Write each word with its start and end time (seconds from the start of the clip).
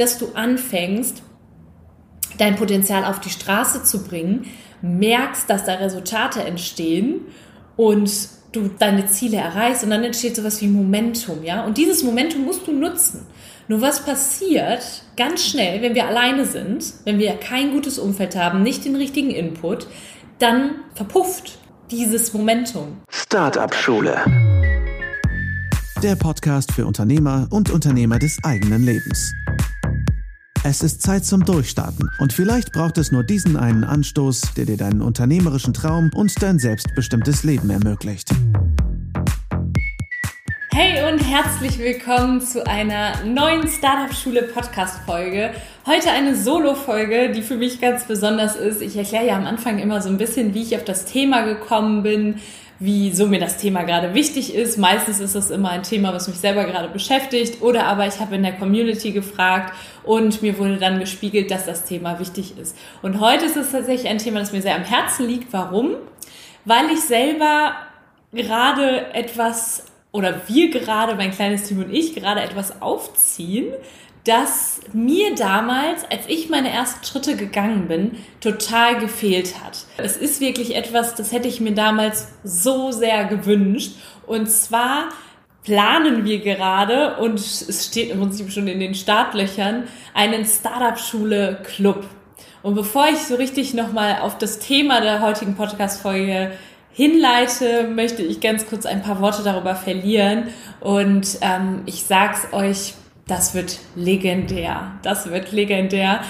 dass 0.00 0.18
du 0.18 0.32
anfängst, 0.34 1.22
dein 2.38 2.56
Potenzial 2.56 3.04
auf 3.04 3.20
die 3.20 3.30
Straße 3.30 3.82
zu 3.82 4.02
bringen, 4.02 4.46
merkst, 4.82 5.48
dass 5.48 5.64
da 5.64 5.74
Resultate 5.74 6.42
entstehen 6.42 7.20
und 7.76 8.10
du 8.52 8.68
deine 8.68 9.06
Ziele 9.06 9.36
erreichst 9.36 9.84
und 9.84 9.90
dann 9.90 10.02
entsteht 10.02 10.36
sowas 10.36 10.60
wie 10.60 10.66
Momentum, 10.66 11.44
ja? 11.44 11.64
Und 11.64 11.78
dieses 11.78 12.02
Momentum 12.02 12.44
musst 12.44 12.66
du 12.66 12.72
nutzen. 12.72 13.26
Nur 13.68 13.80
was 13.80 14.04
passiert 14.04 15.04
ganz 15.16 15.46
schnell, 15.46 15.82
wenn 15.82 15.94
wir 15.94 16.08
alleine 16.08 16.44
sind, 16.44 16.92
wenn 17.04 17.18
wir 17.18 17.34
kein 17.34 17.70
gutes 17.70 17.98
Umfeld 17.98 18.34
haben, 18.34 18.62
nicht 18.62 18.84
den 18.84 18.96
richtigen 18.96 19.30
Input, 19.30 19.86
dann 20.38 20.76
verpufft 20.94 21.58
dieses 21.90 22.32
Momentum. 22.32 23.02
Startup 23.10 23.72
Schule. 23.74 24.16
Der 26.02 26.16
Podcast 26.16 26.72
für 26.72 26.86
Unternehmer 26.86 27.46
und 27.50 27.70
Unternehmer 27.70 28.18
des 28.18 28.38
eigenen 28.42 28.82
Lebens. 28.82 29.32
Es 30.62 30.82
ist 30.82 31.00
Zeit 31.00 31.24
zum 31.24 31.42
Durchstarten 31.42 32.10
und 32.18 32.34
vielleicht 32.34 32.72
braucht 32.72 32.98
es 32.98 33.10
nur 33.10 33.24
diesen 33.24 33.56
einen 33.56 33.82
Anstoß, 33.82 34.52
der 34.58 34.66
dir 34.66 34.76
deinen 34.76 35.00
unternehmerischen 35.00 35.72
Traum 35.72 36.10
und 36.14 36.42
dein 36.42 36.58
selbstbestimmtes 36.58 37.44
Leben 37.44 37.70
ermöglicht. 37.70 38.28
Hey 40.70 41.10
und 41.10 41.18
herzlich 41.20 41.78
willkommen 41.78 42.42
zu 42.42 42.66
einer 42.66 43.24
neuen 43.24 43.66
Startup 43.68 44.14
Schule 44.14 44.42
Podcast 44.42 45.00
Folge. 45.06 45.52
Heute 45.86 46.10
eine 46.10 46.36
Solo 46.36 46.74
Folge, 46.74 47.32
die 47.32 47.40
für 47.40 47.56
mich 47.56 47.80
ganz 47.80 48.04
besonders 48.04 48.54
ist. 48.54 48.82
Ich 48.82 48.94
erkläre 48.98 49.28
ja 49.28 49.36
am 49.36 49.46
Anfang 49.46 49.78
immer 49.78 50.02
so 50.02 50.10
ein 50.10 50.18
bisschen, 50.18 50.52
wie 50.52 50.60
ich 50.60 50.76
auf 50.76 50.84
das 50.84 51.06
Thema 51.06 51.40
gekommen 51.40 52.02
bin, 52.02 52.34
wieso 52.80 53.26
mir 53.26 53.38
das 53.38 53.58
Thema 53.58 53.82
gerade 53.82 54.14
wichtig 54.14 54.54
ist. 54.54 54.78
Meistens 54.78 55.20
ist 55.20 55.34
es 55.34 55.50
immer 55.50 55.68
ein 55.68 55.82
Thema, 55.82 56.14
was 56.14 56.28
mich 56.28 56.38
selber 56.38 56.64
gerade 56.64 56.88
beschäftigt 56.88 57.62
oder 57.62 57.84
aber 57.84 58.06
ich 58.06 58.18
habe 58.18 58.34
in 58.34 58.42
der 58.42 58.54
Community 58.54 59.12
gefragt 59.12 59.74
und 60.02 60.40
mir 60.40 60.58
wurde 60.58 60.78
dann 60.78 60.98
gespiegelt, 60.98 61.50
dass 61.50 61.66
das 61.66 61.84
Thema 61.84 62.18
wichtig 62.18 62.58
ist. 62.58 62.76
Und 63.02 63.20
heute 63.20 63.44
ist 63.44 63.56
es 63.56 63.70
tatsächlich 63.70 64.10
ein 64.10 64.18
Thema, 64.18 64.40
das 64.40 64.52
mir 64.52 64.62
sehr 64.62 64.74
am 64.74 64.84
Herzen 64.84 65.28
liegt. 65.28 65.52
Warum? 65.52 65.96
Weil 66.64 66.90
ich 66.90 67.00
selber 67.02 67.74
gerade 68.32 69.12
etwas 69.14 69.84
oder 70.12 70.40
wir 70.48 70.70
gerade, 70.70 71.14
mein 71.14 71.30
kleines 71.30 71.64
Team 71.64 71.78
und 71.78 71.92
ich, 71.92 72.14
gerade 72.14 72.40
etwas 72.40 72.80
aufziehen, 72.80 73.66
das 74.24 74.80
mir 74.92 75.34
damals, 75.34 76.04
als 76.10 76.24
ich 76.28 76.50
meine 76.50 76.70
ersten 76.70 77.04
Schritte 77.04 77.36
gegangen 77.36 77.88
bin, 77.88 78.18
total 78.40 78.98
gefehlt 78.98 79.62
hat. 79.64 79.86
Es 79.96 80.16
ist 80.16 80.40
wirklich 80.40 80.76
etwas, 80.76 81.14
das 81.14 81.32
hätte 81.32 81.48
ich 81.48 81.60
mir 81.60 81.72
damals 81.72 82.28
so 82.44 82.92
sehr 82.92 83.24
gewünscht. 83.24 83.92
Und 84.26 84.50
zwar 84.50 85.08
planen 85.64 86.24
wir 86.24 86.40
gerade, 86.40 87.16
und 87.16 87.38
es 87.38 87.86
steht 87.86 88.10
im 88.10 88.20
Prinzip 88.20 88.50
schon 88.50 88.68
in 88.68 88.80
den 88.80 88.94
Startlöchern, 88.94 89.84
einen 90.14 90.44
Startup-Schule-Club. 90.44 92.04
Und 92.62 92.74
bevor 92.74 93.08
ich 93.08 93.18
so 93.18 93.36
richtig 93.36 93.72
nochmal 93.72 94.20
auf 94.20 94.36
das 94.36 94.58
Thema 94.58 95.00
der 95.00 95.22
heutigen 95.22 95.54
Podcast-Folge 95.54 96.52
hinleite, 96.92 97.88
möchte 97.88 98.22
ich 98.22 98.40
ganz 98.40 98.66
kurz 98.66 98.84
ein 98.84 99.02
paar 99.02 99.20
Worte 99.20 99.42
darüber 99.42 99.74
verlieren. 99.74 100.48
Und 100.80 101.38
ähm, 101.40 101.82
ich 101.86 102.04
sag's 102.04 102.48
euch 102.52 102.94
das 103.30 103.54
wird 103.54 103.78
legendär. 103.94 104.92
Das 105.02 105.30
wird 105.30 105.52
legendär. 105.52 106.20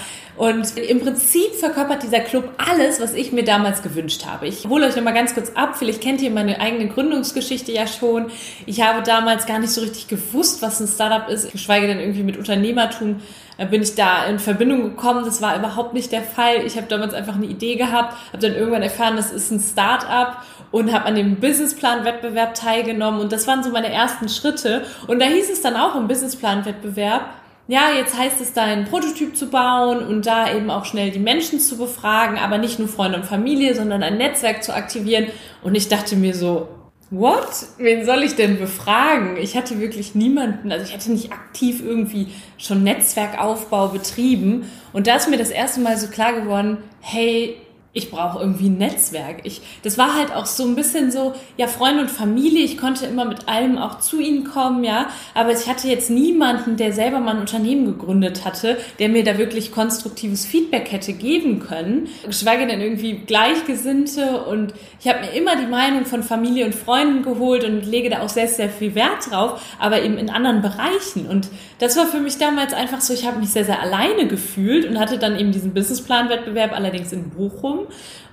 Und 0.41 0.75
im 0.75 1.01
Prinzip 1.01 1.53
verkörpert 1.53 2.01
dieser 2.01 2.19
Club 2.19 2.49
alles, 2.57 2.99
was 2.99 3.13
ich 3.13 3.31
mir 3.31 3.43
damals 3.43 3.83
gewünscht 3.83 4.25
habe. 4.25 4.47
Ich 4.47 4.65
hole 4.67 4.87
euch 4.87 4.95
nochmal 4.95 5.13
ganz 5.13 5.35
kurz 5.35 5.51
ab. 5.51 5.75
Vielleicht 5.77 6.01
kennt 6.01 6.19
ihr 6.19 6.31
meine 6.31 6.59
eigene 6.59 6.87
Gründungsgeschichte 6.87 7.71
ja 7.71 7.85
schon. 7.85 8.31
Ich 8.65 8.81
habe 8.81 9.03
damals 9.03 9.45
gar 9.45 9.59
nicht 9.59 9.69
so 9.69 9.81
richtig 9.81 10.07
gewusst, 10.07 10.63
was 10.63 10.79
ein 10.79 10.87
Startup 10.87 11.29
ist, 11.29 11.51
geschweige 11.51 11.85
denn 11.85 11.99
irgendwie 11.99 12.23
mit 12.23 12.37
Unternehmertum 12.37 13.21
äh, 13.59 13.67
bin 13.67 13.83
ich 13.83 13.93
da 13.93 14.25
in 14.25 14.39
Verbindung 14.39 14.81
gekommen. 14.81 15.25
Das 15.25 15.43
war 15.43 15.55
überhaupt 15.55 15.93
nicht 15.93 16.11
der 16.11 16.23
Fall. 16.23 16.65
Ich 16.65 16.75
habe 16.75 16.87
damals 16.87 17.13
einfach 17.13 17.35
eine 17.35 17.45
Idee 17.45 17.75
gehabt, 17.75 18.17
habe 18.33 18.41
dann 18.41 18.55
irgendwann 18.55 18.81
erfahren, 18.81 19.17
das 19.17 19.31
ist 19.31 19.51
ein 19.51 19.59
Start-up 19.59 20.43
und 20.71 20.91
habe 20.91 21.05
an 21.05 21.13
dem 21.13 21.35
Businessplan-Wettbewerb 21.35 22.55
teilgenommen. 22.55 23.21
Und 23.21 23.31
das 23.31 23.45
waren 23.45 23.61
so 23.61 23.69
meine 23.69 23.93
ersten 23.93 24.27
Schritte. 24.27 24.85
Und 25.05 25.19
da 25.19 25.27
hieß 25.27 25.51
es 25.51 25.61
dann 25.61 25.75
auch 25.75 25.95
im 25.95 26.07
Businessplan-Wettbewerb, 26.07 27.29
ja, 27.71 27.89
jetzt 27.95 28.17
heißt 28.17 28.41
es 28.41 28.51
da 28.51 28.63
einen 28.63 28.83
Prototyp 28.83 29.37
zu 29.37 29.49
bauen 29.49 30.05
und 30.05 30.25
da 30.25 30.53
eben 30.53 30.69
auch 30.69 30.83
schnell 30.83 31.09
die 31.09 31.19
Menschen 31.19 31.57
zu 31.61 31.77
befragen, 31.77 32.37
aber 32.37 32.57
nicht 32.57 32.79
nur 32.79 32.89
Freunde 32.89 33.17
und 33.19 33.25
Familie, 33.25 33.73
sondern 33.75 34.03
ein 34.03 34.17
Netzwerk 34.17 34.61
zu 34.61 34.75
aktivieren. 34.75 35.27
Und 35.63 35.75
ich 35.75 35.87
dachte 35.87 36.17
mir 36.17 36.35
so, 36.35 36.67
what? 37.11 37.47
Wen 37.77 38.05
soll 38.05 38.23
ich 38.23 38.35
denn 38.35 38.59
befragen? 38.59 39.37
Ich 39.37 39.55
hatte 39.55 39.79
wirklich 39.79 40.15
niemanden, 40.15 40.69
also 40.69 40.83
ich 40.83 40.93
hatte 40.93 41.13
nicht 41.13 41.31
aktiv 41.31 41.81
irgendwie 41.81 42.27
schon 42.57 42.83
Netzwerkaufbau 42.83 43.87
betrieben. 43.87 44.69
Und 44.91 45.07
da 45.07 45.15
ist 45.15 45.29
mir 45.29 45.37
das 45.37 45.49
erste 45.49 45.79
Mal 45.79 45.95
so 45.95 46.07
klar 46.07 46.33
geworden, 46.33 46.79
hey, 46.99 47.55
ich 47.93 48.09
brauche 48.09 48.39
irgendwie 48.39 48.69
ein 48.69 48.77
Netzwerk. 48.77 49.41
Ich, 49.43 49.61
das 49.83 49.97
war 49.97 50.15
halt 50.15 50.33
auch 50.33 50.45
so 50.45 50.63
ein 50.63 50.75
bisschen 50.75 51.11
so, 51.11 51.33
ja, 51.57 51.67
Freunde 51.67 52.03
und 52.03 52.11
Familie, 52.11 52.63
ich 52.63 52.77
konnte 52.77 53.05
immer 53.05 53.25
mit 53.25 53.49
allem 53.49 53.77
auch 53.77 53.99
zu 53.99 54.21
ihnen 54.21 54.45
kommen, 54.45 54.85
ja, 54.85 55.09
aber 55.33 55.51
ich 55.51 55.67
hatte 55.67 55.89
jetzt 55.89 56.09
niemanden, 56.09 56.77
der 56.77 56.93
selber 56.93 57.19
mal 57.19 57.35
ein 57.35 57.41
Unternehmen 57.41 57.85
gegründet 57.85 58.45
hatte, 58.45 58.77
der 58.99 59.09
mir 59.09 59.25
da 59.25 59.37
wirklich 59.37 59.73
konstruktives 59.73 60.45
Feedback 60.45 60.89
hätte 60.91 61.11
geben 61.11 61.59
können, 61.59 62.07
geschweige 62.25 62.65
denn 62.65 62.79
irgendwie 62.79 63.13
Gleichgesinnte. 63.13 64.43
Und 64.43 64.73
ich 65.01 65.09
habe 65.09 65.21
mir 65.21 65.31
immer 65.31 65.57
die 65.57 65.67
Meinung 65.67 66.05
von 66.05 66.23
Familie 66.23 66.65
und 66.65 66.75
Freunden 66.75 67.23
geholt 67.23 67.65
und 67.65 67.85
lege 67.85 68.09
da 68.09 68.21
auch 68.21 68.29
sehr, 68.29 68.47
sehr 68.47 68.69
viel 68.69 68.95
Wert 68.95 69.29
drauf, 69.29 69.61
aber 69.79 70.01
eben 70.01 70.17
in 70.17 70.29
anderen 70.29 70.61
Bereichen. 70.61 71.27
Und 71.27 71.49
das 71.81 71.97
war 71.97 72.05
für 72.05 72.19
mich 72.19 72.37
damals 72.37 72.73
einfach 72.73 73.01
so, 73.01 73.11
ich 73.11 73.25
habe 73.25 73.39
mich 73.39 73.49
sehr, 73.49 73.65
sehr 73.65 73.81
alleine 73.81 74.27
gefühlt 74.27 74.85
und 74.85 74.99
hatte 74.99 75.17
dann 75.17 75.37
eben 75.37 75.51
diesen 75.51 75.73
Businessplan-Wettbewerb 75.73 76.73
allerdings 76.73 77.11
in 77.11 77.31
Bochum 77.31 77.87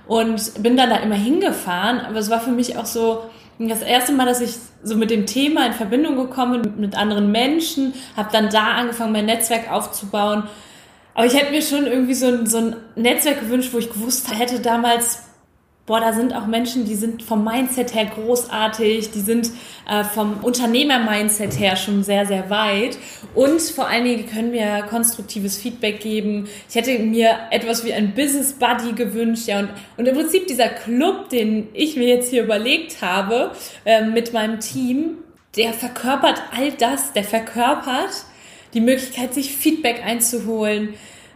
und 0.07 0.61
bin 0.61 0.77
dann 0.77 0.91
da 0.91 0.97
immer 0.97 1.15
hingefahren. 1.15 1.99
Aber 1.99 2.19
es 2.19 2.29
war 2.29 2.41
für 2.41 2.51
mich 2.51 2.77
auch 2.77 2.85
so 2.85 3.23
das 3.57 3.81
erste 3.81 4.13
Mal, 4.13 4.27
dass 4.27 4.39
ich 4.39 4.51
so 4.83 4.95
mit 4.95 5.09
dem 5.09 5.25
Thema 5.25 5.65
in 5.65 5.73
Verbindung 5.73 6.15
gekommen 6.15 6.61
bin, 6.61 6.79
mit 6.79 6.95
anderen 6.95 7.31
Menschen, 7.31 7.95
habe 8.15 8.29
dann 8.31 8.51
da 8.51 8.73
angefangen, 8.75 9.13
mein 9.13 9.25
Netzwerk 9.25 9.71
aufzubauen. 9.71 10.43
Aber 11.15 11.25
ich 11.25 11.33
hätte 11.33 11.49
mir 11.49 11.63
schon 11.63 11.87
irgendwie 11.87 12.13
so 12.13 12.27
ein, 12.27 12.45
so 12.45 12.59
ein 12.59 12.75
Netzwerk 12.95 13.39
gewünscht, 13.39 13.73
wo 13.73 13.79
ich 13.79 13.91
gewusst 13.91 14.29
hätte 14.31 14.59
damals, 14.59 15.23
boah, 15.89 15.99
da 15.99 16.13
sind 16.13 16.35
auch 16.35 16.45
Menschen, 16.45 16.85
die 16.85 16.93
sind 16.93 17.23
vom 17.23 17.43
Mindset 17.43 17.95
her 17.95 18.05
großartig, 18.05 19.09
die 19.09 19.21
sind 19.21 19.49
äh, 19.89 20.03
vom 20.03 20.37
Unternehmer-Mindset 20.43 21.59
her 21.59 21.75
schon 21.75 22.03
sehr, 22.03 22.27
sehr 22.27 22.51
weit 22.51 22.95
und 23.33 23.59
vor 23.59 23.87
allen 23.87 24.03
Dingen 24.03 24.27
können 24.27 24.51
mir 24.51 24.85
konstruktives 24.87 25.57
Feedback 25.57 25.99
geben. 25.99 26.47
Ich 26.69 26.75
hätte 26.75 26.99
mir 26.99 27.35
etwas 27.49 27.83
wie 27.83 27.91
ein 27.91 28.13
Business 28.13 28.53
Buddy 28.53 28.93
gewünscht, 28.93 29.47
ja, 29.47 29.61
und, 29.61 29.69
und 29.97 30.05
im 30.05 30.15
Prinzip 30.15 30.45
dieser 30.45 30.69
Club, 30.69 31.29
den 31.29 31.69
ich 31.73 31.95
mir 31.95 32.07
jetzt 32.07 32.29
hier 32.29 32.43
überlegt 32.43 33.01
habe 33.01 33.51
äh, 33.83 34.05
mit 34.05 34.31
meinem 34.31 34.59
Team, 34.59 35.17
der 35.57 35.73
verkörpert 35.73 36.39
all 36.55 36.71
das, 36.73 37.13
der 37.13 37.23
verkörpert 37.23 38.25
die 38.75 38.81
Möglichkeit, 38.81 39.33
sich 39.33 39.55
Feedback 39.55 40.03
einzuholen, 40.05 40.93